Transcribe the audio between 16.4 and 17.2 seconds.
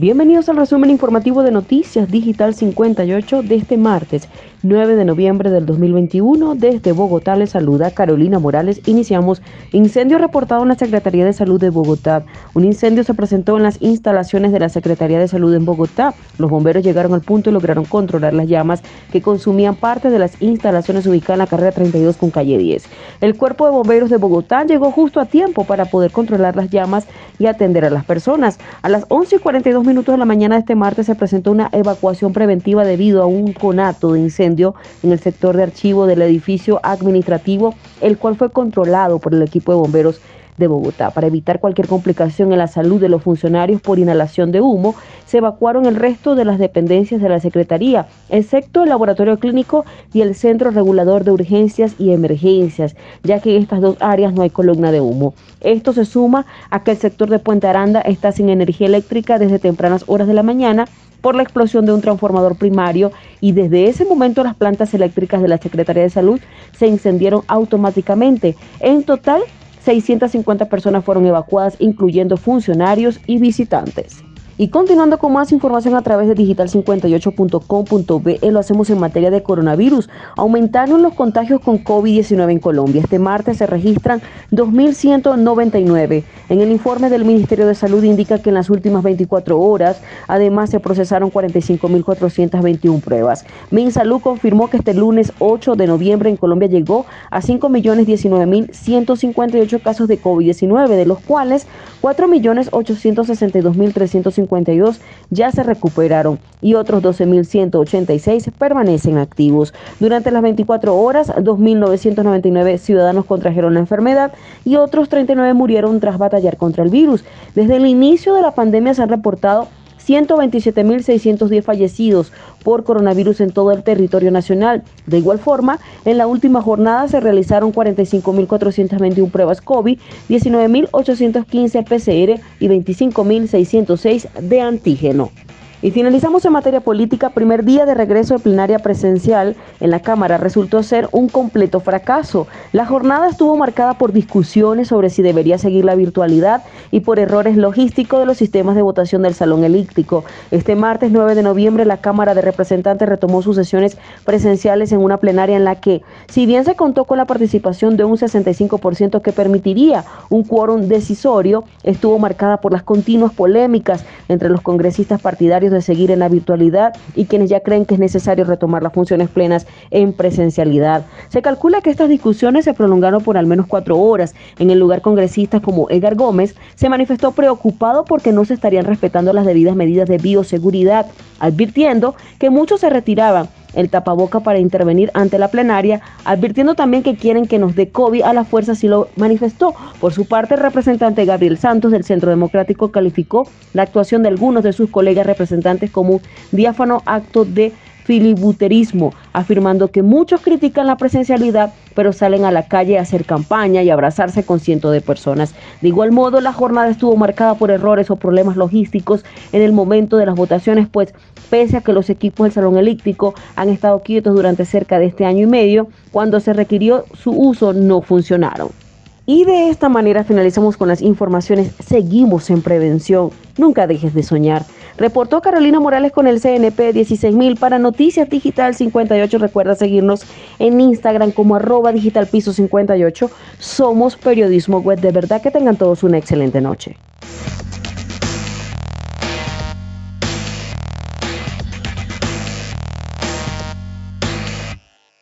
bomberos llegaron